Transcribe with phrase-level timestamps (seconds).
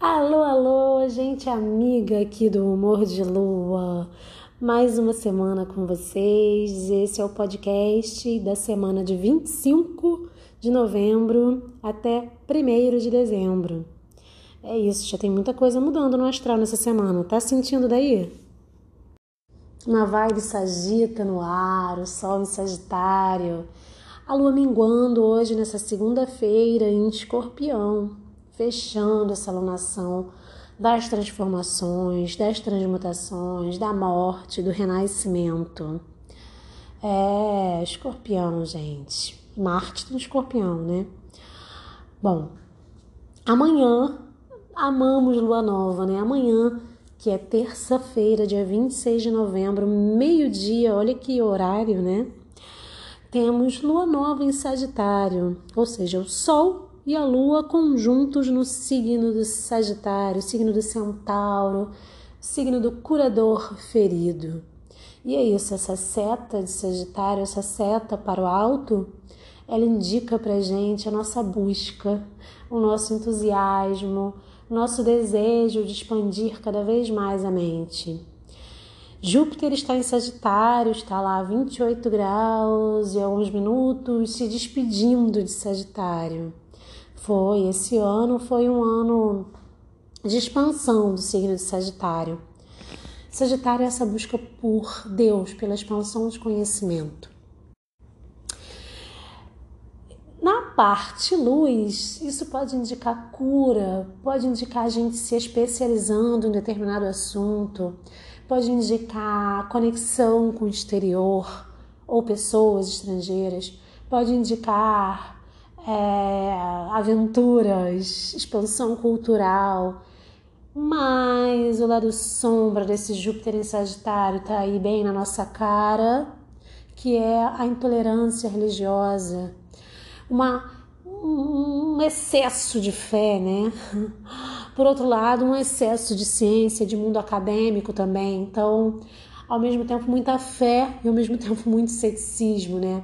[0.00, 4.10] Alô, alô, gente amiga aqui do Humor de Lua.
[4.60, 6.90] Mais uma semana com vocês.
[6.90, 10.28] Esse é o podcast da semana de 25
[10.60, 13.86] de novembro até 1 de dezembro.
[14.62, 17.24] É isso, já tem muita coisa mudando no astral nessa semana.
[17.24, 18.30] Tá sentindo daí?
[19.86, 23.66] Uma vibe sagita no ar, o sol em Sagitário.
[24.26, 28.23] A lua minguando hoje nessa segunda-feira em Escorpião
[28.56, 30.30] fechando essa alunação
[30.78, 36.00] das transformações, das transmutações, da morte, do renascimento.
[37.02, 39.40] É, escorpião, gente.
[39.56, 41.06] Marte tem escorpião, né?
[42.20, 42.48] Bom,
[43.44, 44.18] amanhã
[44.74, 46.18] amamos lua nova, né?
[46.18, 46.80] Amanhã,
[47.18, 52.26] que é terça-feira, dia 26 de novembro, meio-dia, olha que horário, né?
[53.30, 59.32] Temos lua nova em Sagitário, ou seja, o Sol e a Lua conjuntos no signo
[59.32, 61.90] do Sagitário, signo do Centauro,
[62.40, 64.62] signo do curador ferido.
[65.22, 69.08] E é isso, essa seta de Sagitário, essa seta para o alto,
[69.68, 72.22] ela indica para gente a nossa busca,
[72.70, 74.34] o nosso entusiasmo,
[74.68, 78.18] nosso desejo de expandir cada vez mais a mente.
[79.20, 85.50] Júpiter está em Sagitário, está lá a 28 graus e alguns minutos se despedindo de
[85.50, 86.52] Sagitário.
[87.24, 89.46] Foi, esse ano foi um ano
[90.22, 92.38] de expansão do signo de Sagitário.
[93.30, 97.30] Sagitário é essa busca por Deus, pela expansão de conhecimento.
[100.42, 107.06] Na parte luz, isso pode indicar cura, pode indicar a gente se especializando em determinado
[107.06, 107.94] assunto,
[108.46, 111.70] pode indicar conexão com o exterior
[112.06, 115.33] ou pessoas estrangeiras, pode indicar
[115.86, 116.56] é,
[116.92, 120.02] aventuras, expansão cultural.
[120.74, 126.26] Mas o lado sombra desse Júpiter em Sagitário está aí bem na nossa cara,
[126.96, 129.54] que é a intolerância religiosa,
[130.28, 130.68] uma,
[131.06, 133.72] um excesso de fé, né?
[134.74, 138.42] Por outro lado, um excesso de ciência, de mundo acadêmico também.
[138.42, 139.00] Então,
[139.48, 143.00] ao mesmo tempo, muita fé e ao mesmo tempo, muito ceticismo, né?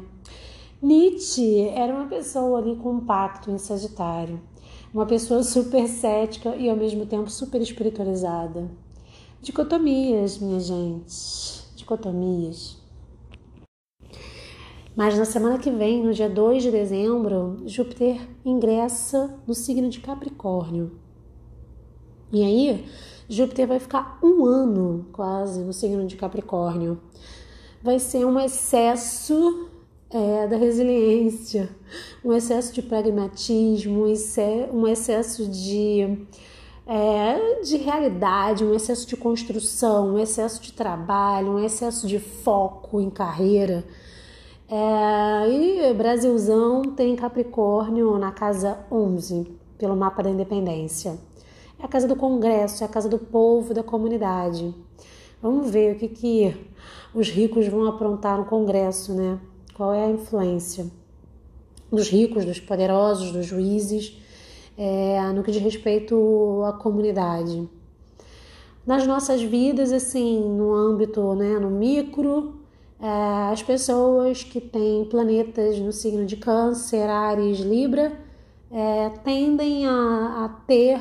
[0.82, 4.40] Nietzsche era uma pessoa ali com um pacto em Sagitário,
[4.94, 8.70] uma pessoa super cética e ao mesmo tempo super espiritualizada.
[9.42, 12.78] Dicotomias, minha gente, dicotomias.
[14.96, 20.00] Mas na semana que vem, no dia 2 de dezembro, Júpiter ingressa no signo de
[20.00, 20.98] Capricórnio.
[22.32, 22.86] E aí,
[23.28, 26.98] Júpiter vai ficar um ano quase no signo de Capricórnio.
[27.82, 29.69] Vai ser um excesso
[30.12, 31.68] é, da resiliência,
[32.24, 34.04] um excesso de pragmatismo,
[34.72, 36.26] um excesso de,
[36.86, 43.00] é, de realidade, um excesso de construção, um excesso de trabalho, um excesso de foco
[43.00, 43.84] em carreira.
[44.68, 49.46] É, e Brasilzão tem Capricórnio na casa 11,
[49.78, 51.18] pelo mapa da independência.
[51.78, 54.74] É a casa do Congresso, é a casa do povo, da comunidade.
[55.40, 56.56] Vamos ver o que, que
[57.14, 59.40] os ricos vão aprontar no Congresso, né?
[59.80, 60.86] Qual é a influência
[61.90, 64.14] dos ricos, dos poderosos, dos juízes,
[64.76, 67.66] é, no que diz respeito à comunidade.
[68.86, 72.60] Nas nossas vidas, assim, no âmbito, né, no micro,
[73.00, 78.12] é, as pessoas que têm planetas no signo de Câncer, Ares, Libra,
[78.70, 81.00] é, tendem a, a ter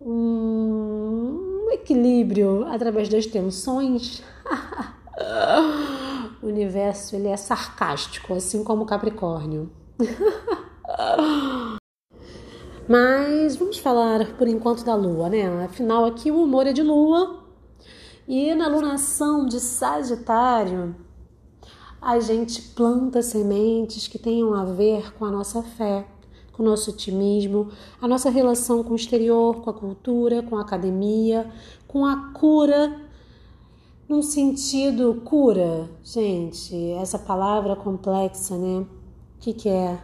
[0.00, 4.22] um, um equilíbrio através das tensões.
[6.42, 9.70] o universo ele é sarcástico, assim como o Capricórnio.
[12.88, 15.64] Mas vamos falar por enquanto da Lua, né?
[15.64, 17.44] Afinal, aqui o humor é de Lua.
[18.26, 20.96] E na lunação de Sagitário,
[22.00, 26.06] a gente planta sementes que tenham a ver com a nossa fé,
[26.52, 27.70] com o nosso otimismo,
[28.00, 31.50] a nossa relação com o exterior, com a cultura, com a academia,
[31.86, 33.09] com a cura
[34.10, 38.80] num sentido cura, gente, essa palavra complexa, né?
[38.80, 38.86] O
[39.38, 40.00] que, que é?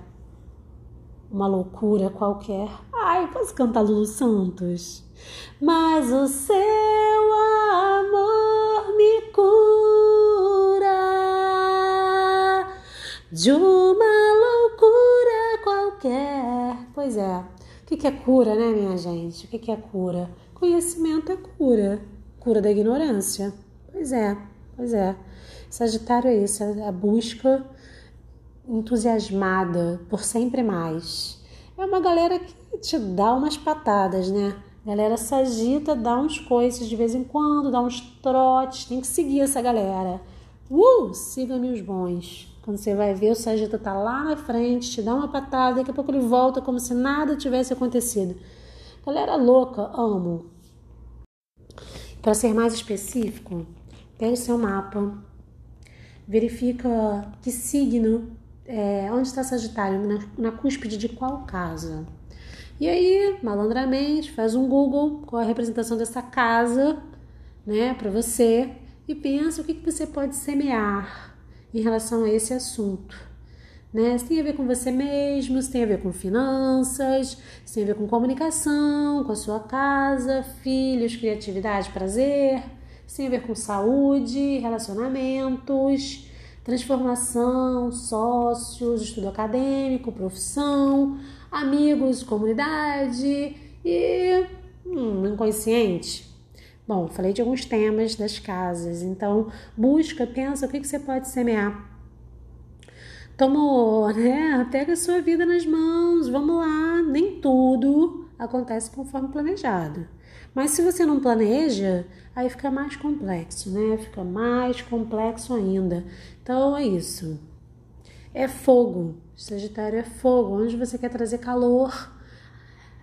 [1.28, 2.68] Uma loucura qualquer.
[2.94, 5.02] Ai, posso cantar Lulu Santos?
[5.60, 6.54] Mas o seu
[7.72, 9.48] amor me cura
[13.32, 14.04] de uma
[14.44, 16.86] loucura qualquer.
[16.94, 17.38] Pois é.
[17.38, 19.46] O que, que é cura, né, minha gente?
[19.46, 20.30] O que, que é cura?
[20.54, 22.00] Conhecimento é cura.
[22.38, 23.65] Cura da ignorância.
[23.96, 24.36] Pois é,
[24.76, 25.16] pois é.
[25.70, 27.64] Sagitário é isso, é a busca
[28.68, 31.42] entusiasmada por sempre mais.
[31.78, 34.54] É uma galera que te dá umas patadas, né?
[34.84, 39.40] Galera sagita, dá uns coices de vez em quando, dá uns trotes, tem que seguir
[39.40, 40.20] essa galera.
[40.70, 42.54] Uh, siga-me os bons.
[42.60, 45.90] Quando você vai ver, o sagita tá lá na frente, te dá uma patada, daqui
[45.90, 48.36] a pouco ele volta como se nada tivesse acontecido.
[49.06, 50.50] Galera louca, amo.
[52.20, 53.64] Para ser mais específico,
[54.18, 55.16] pega o seu mapa,
[56.26, 56.88] verifica
[57.42, 58.30] que signo,
[58.64, 62.06] é, onde está Sagitário, na, na cúspide de qual casa.
[62.78, 66.98] E aí, malandramente, faz um Google com a representação dessa casa,
[67.64, 68.70] né, para você
[69.08, 71.34] e pensa o que, que você pode semear
[71.72, 73.16] em relação a esse assunto.
[73.92, 74.18] Né?
[74.18, 77.84] Se tem a ver com você mesmo, se tem a ver com finanças, se tem
[77.84, 82.62] a ver com comunicação, com a sua casa, filhos, criatividade, prazer,
[83.14, 86.30] tem a ver com saúde, relacionamentos,
[86.64, 91.18] transformação, sócios, estudo acadêmico, profissão,
[91.50, 94.46] amigos, comunidade e
[94.84, 96.26] hum, inconsciente.
[96.88, 101.28] Bom, falei de alguns temas das casas, então busca, pensa o que, que você pode
[101.28, 101.96] semear.
[103.36, 104.66] Toma, né?
[104.72, 107.02] Pega a sua vida nas mãos, vamos lá.
[107.02, 110.08] Nem tudo acontece conforme planejado.
[110.56, 113.98] Mas se você não planeja, aí fica mais complexo, né?
[113.98, 116.02] Fica mais complexo ainda.
[116.42, 117.38] Então é isso.
[118.32, 119.16] É fogo.
[119.36, 122.10] Sagitário é fogo, onde você quer trazer calor,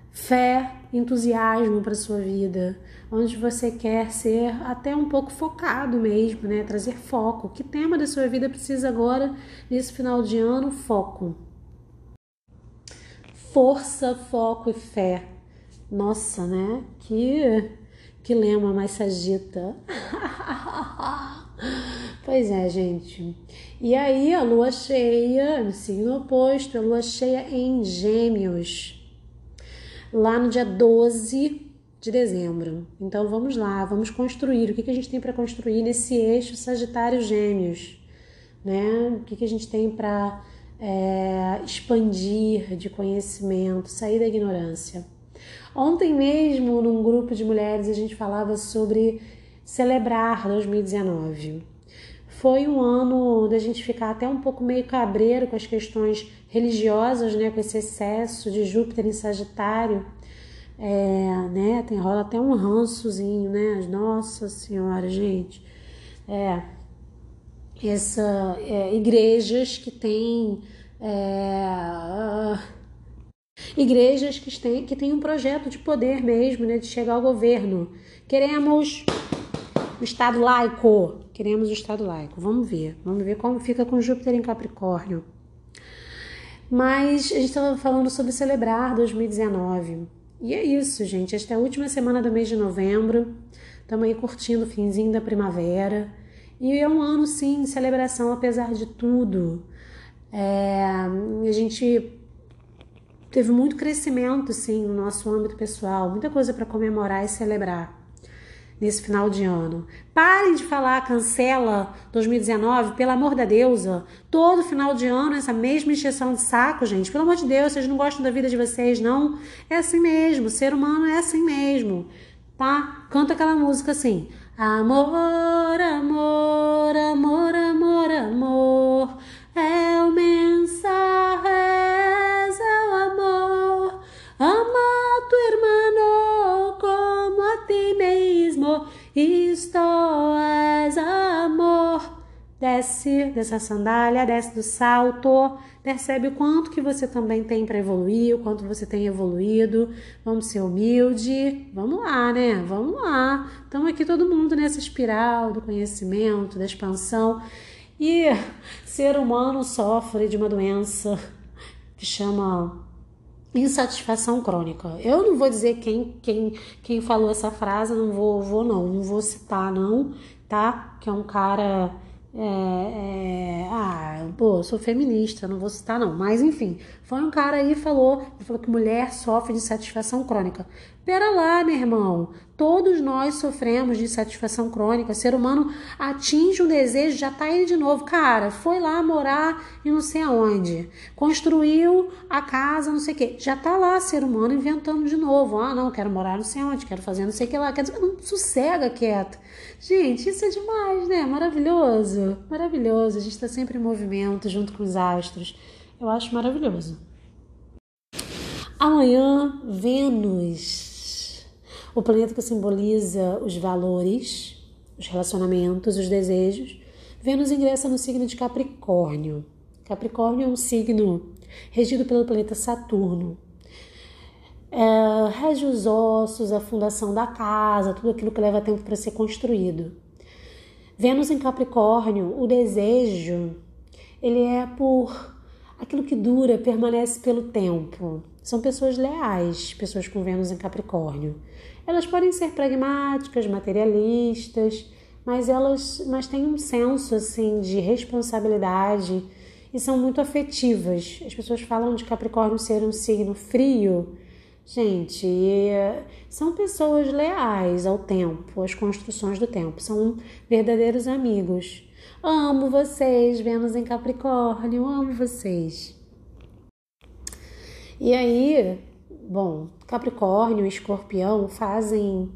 [0.10, 2.76] fé, entusiasmo para sua vida,
[3.12, 6.64] onde você quer ser até um pouco focado mesmo, né?
[6.64, 7.50] Trazer foco.
[7.50, 9.36] Que tema da sua vida precisa agora
[9.70, 10.72] nesse final de ano?
[10.72, 11.36] Foco.
[13.54, 15.33] Força, foco e fé.
[15.94, 16.84] Nossa, né?
[17.02, 17.70] Que
[18.24, 19.76] que lema mais sagita.
[22.26, 23.36] pois é, gente.
[23.80, 29.08] E aí, a lua cheia, no signo oposto, a lua cheia em Gêmeos,
[30.12, 31.62] lá no dia 12
[32.02, 32.88] de dezembro.
[33.00, 34.72] Então vamos lá, vamos construir.
[34.72, 38.04] O que, que a gente tem para construir nesse eixo Sagitário Gêmeos?
[38.66, 39.16] Né?
[39.16, 40.44] O que, que a gente tem para
[40.80, 45.13] é, expandir de conhecimento, sair da ignorância?
[45.76, 49.22] Ontem mesmo, num grupo de mulheres, a gente falava sobre
[49.64, 51.74] celebrar 2019
[52.44, 57.34] foi um ano da gente ficar até um pouco meio cabreiro com as questões religiosas,
[57.36, 60.06] né, com esse excesso de Júpiter em Sagitário.
[60.78, 63.88] É, né, tem rola até um rançozinho, né?
[63.90, 65.66] Nossa Senhora, gente.
[66.28, 66.64] É,
[67.82, 70.60] essa é, igrejas que têm
[71.00, 72.60] é,
[73.76, 77.92] igrejas que têm, que têm um projeto de poder mesmo, né, de chegar ao governo.
[78.28, 79.06] Queremos
[80.00, 81.22] o Estado laico.
[81.34, 82.40] Queremos o Estado laico.
[82.40, 82.98] Vamos ver.
[83.04, 85.24] Vamos ver como fica com Júpiter em Capricórnio.
[86.70, 90.08] Mas a gente estava falando sobre celebrar 2019.
[90.42, 91.36] E é isso, gente.
[91.36, 93.36] Esta é a última semana do mês de novembro.
[93.82, 96.12] Estamos aí curtindo o finzinho da primavera.
[96.60, 99.64] E é um ano, sim, de celebração, apesar de tudo.
[100.32, 100.86] É,
[101.48, 102.23] a gente
[103.34, 106.08] teve muito crescimento, sim, no nosso âmbito pessoal.
[106.08, 108.00] Muita coisa para comemorar e celebrar
[108.80, 109.88] nesse final de ano.
[110.14, 114.06] Parem de falar cancela 2019, pelo amor da deusa.
[114.30, 117.12] Todo final de ano essa mesma encheção de saco, gente.
[117.12, 119.40] Pelo amor de Deus, vocês não gostam da vida de vocês, não?
[119.68, 122.08] É assim mesmo, ser humano é assim mesmo,
[122.56, 123.08] tá?
[123.10, 129.18] Canta aquela música assim: Amor, amor, amor, amor, amor,
[129.56, 129.83] é
[137.68, 140.90] ti mesmo, isto é
[141.46, 142.24] amor.
[142.60, 148.36] Desce dessa sandália, desce do salto, percebe o quanto que você também tem para evoluir,
[148.36, 149.90] o quanto você tem evoluído.
[150.24, 152.64] Vamos ser humilde, vamos lá, né?
[152.66, 153.52] Vamos lá.
[153.66, 157.42] Estamos aqui todo mundo nessa espiral do conhecimento, da expansão.
[158.00, 158.28] E
[158.86, 161.20] ser humano sofre de uma doença
[161.98, 162.93] que chama
[163.56, 164.88] insatisfação crônica.
[165.00, 169.04] Eu não vou dizer quem, quem, quem falou essa frase, não vou, vou não, não
[169.04, 170.14] vou citar não,
[170.48, 170.98] tá?
[171.00, 171.94] Que é um cara
[172.36, 172.42] é,
[173.66, 177.76] é, ah, pô, sou feminista, não vou citar não, mas enfim, foi um cara aí
[177.76, 180.66] falou, falou que mulher sofre de satisfação crônica.
[181.06, 185.12] Pera lá, meu irmão, todos nós sofremos de satisfação crônica.
[185.12, 188.06] O ser humano atinge um desejo, já tá aí de novo.
[188.06, 193.36] Cara, foi lá morar e não sei aonde, construiu a casa, não sei o que,
[193.38, 195.60] já tá lá ser humano inventando de novo.
[195.60, 197.74] Ah, não, quero morar não sei onde, quero fazer não sei o que lá.
[197.74, 199.38] Quer dizer, não sossega quieto.
[199.78, 201.26] Gente, isso é demais, né?
[201.26, 203.18] Maravilhoso, maravilhoso.
[203.18, 205.54] A gente tá sempre em movimento junto com os astros.
[206.04, 206.98] Eu acho maravilhoso.
[208.78, 211.46] Amanhã, Vênus
[211.96, 214.62] o planeta que simboliza os valores,
[215.00, 216.78] os relacionamentos, os desejos.
[217.22, 219.46] Vênus ingressa no signo de Capricórnio.
[219.86, 221.36] Capricórnio é um signo
[221.72, 223.38] regido pelo planeta Saturno.
[224.70, 229.12] É, rege os ossos, a fundação da casa, tudo aquilo que leva tempo para ser
[229.12, 229.94] construído.
[230.98, 233.56] Vênus em Capricórnio, o desejo,
[234.22, 235.33] ele é por
[235.84, 238.24] aquilo que dura, permanece pelo tempo.
[238.42, 241.36] São pessoas leais, pessoas com Vênus em Capricórnio.
[241.86, 244.90] Elas podem ser pragmáticas, materialistas,
[245.26, 249.24] mas elas mas têm um senso assim de responsabilidade
[249.74, 251.22] e são muito afetivas.
[251.26, 254.18] As pessoas falam de Capricórnio ser um signo frio.
[254.66, 255.28] Gente,
[256.30, 260.16] são pessoas leais ao tempo, às construções do tempo, são
[260.50, 261.84] verdadeiros amigos.
[262.26, 265.94] Amo vocês, Vênus em Capricórnio, amo vocês.
[268.00, 268.80] E aí,
[269.30, 272.32] bom, Capricórnio e Escorpião fazem.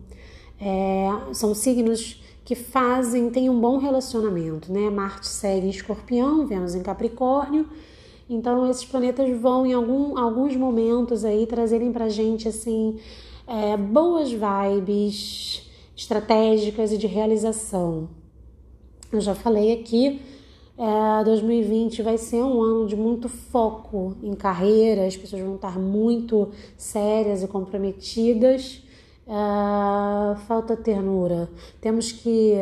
[0.59, 4.89] É, são signos que fazem, têm um bom relacionamento, né?
[4.89, 7.69] Marte segue em Escorpião, Vênus em Capricórnio.
[8.29, 12.99] Então esses planetas vão em algum, alguns momentos aí trazerem pra gente assim
[13.47, 15.65] é, boas vibes
[15.95, 18.16] estratégicas e de realização.
[19.11, 20.21] Eu já falei aqui,
[20.77, 25.79] é, 2020 vai ser um ano de muito foco em carreira, as pessoas vão estar
[25.79, 28.83] muito sérias e comprometidas
[29.27, 31.49] Uh, falta ternura.
[31.81, 32.53] Temos que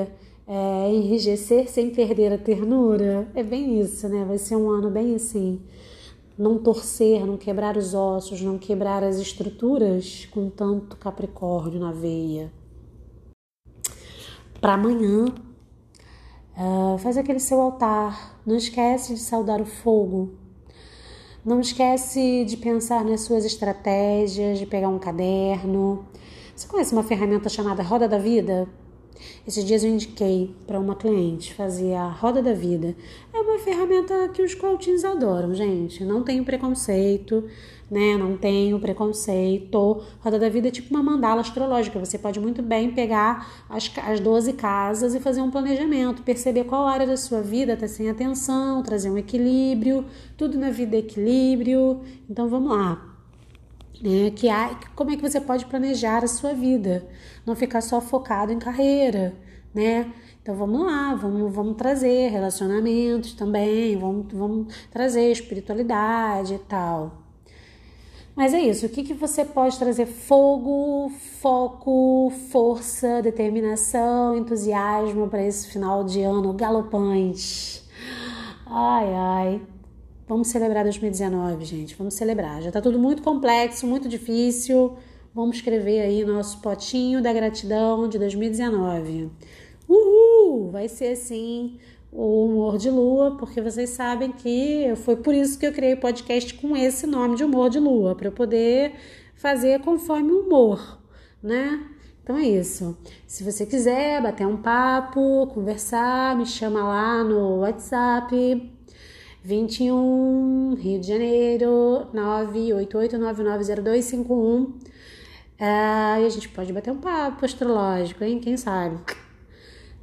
[0.47, 3.27] é, enrijecer sem perder a ternura.
[3.35, 4.25] É bem isso, né?
[4.25, 5.61] Vai ser um ano bem assim.
[6.35, 12.51] Não torcer, não quebrar os ossos, não quebrar as estruturas com tanto Capricórnio na veia.
[14.59, 15.25] Para amanhã,
[16.57, 18.39] uh, faz aquele seu altar.
[18.45, 20.33] Não esquece de saudar o fogo.
[21.43, 26.05] Não esquece de pensar nas suas estratégias, de pegar um caderno,
[26.55, 28.65] você conhece uma ferramenta chamada Roda da Vida?
[29.47, 32.95] Esses dias eu indiquei para uma cliente fazer a Roda da Vida.
[33.33, 36.03] É uma ferramenta que os coachings adoram, gente.
[36.03, 37.43] Não tenho preconceito,
[37.89, 38.17] né?
[38.17, 40.01] Não tenho preconceito.
[40.19, 41.99] Roda da Vida é tipo uma mandala astrológica.
[41.99, 46.87] Você pode muito bem pegar as, as 12 casas e fazer um planejamento, perceber qual
[46.87, 50.05] área da sua vida está sem atenção, trazer um equilíbrio.
[50.37, 52.01] Tudo na vida é equilíbrio.
[52.29, 53.14] Então vamos lá
[54.01, 54.31] né?
[54.31, 57.07] Que há, como é que você pode planejar a sua vida,
[57.45, 59.35] não ficar só focado em carreira,
[59.73, 60.11] né?
[60.41, 67.23] Então vamos lá, vamos, vamos trazer relacionamentos também, vamos, vamos trazer espiritualidade e tal.
[68.35, 70.05] Mas é isso, o que, que você pode trazer?
[70.05, 71.09] Fogo,
[71.39, 77.81] foco, força, determinação, entusiasmo para esse final de ano galopante.
[78.65, 79.61] Ai, ai.
[80.27, 81.95] Vamos celebrar 2019, gente.
[81.95, 82.59] Vamos celebrar.
[82.59, 84.97] Já tá tudo muito complexo, muito difícil.
[85.35, 89.29] Vamos escrever aí nosso potinho da gratidão de 2019.
[89.87, 90.71] Uhul!
[90.71, 91.77] Vai ser assim
[92.11, 95.99] o humor de lua, porque vocês sabem que foi por isso que eu criei o
[95.99, 98.95] podcast com esse nome de humor de lua, para eu poder
[99.35, 100.97] fazer conforme o humor,
[101.43, 101.85] né?
[102.23, 102.97] Então é isso.
[103.27, 108.74] Se você quiser bater um papo, conversar, me chama lá no WhatsApp
[109.45, 114.25] 21, Rio de Janeiro, 988990251.
[114.25, 114.73] Uh,
[115.59, 118.39] e a gente pode bater um papo astrológico, hein?
[118.39, 118.97] Quem sabe?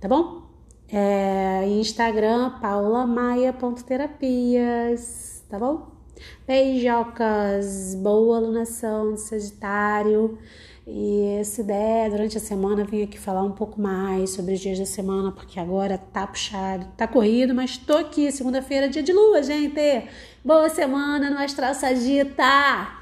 [0.01, 0.43] Tá bom?
[0.89, 5.91] É, Instagram, paulamaia.terapias, tá bom?
[6.47, 10.39] Beijocas, boa alunação de Sagitário.
[10.87, 14.79] E se der, durante a semana, vim aqui falar um pouco mais sobre os dias
[14.79, 19.43] da semana, porque agora tá puxado, tá corrido, mas tô aqui, segunda-feira, dia de lua,
[19.43, 20.09] gente!
[20.45, 23.02] Boa semana no Astral Sagita!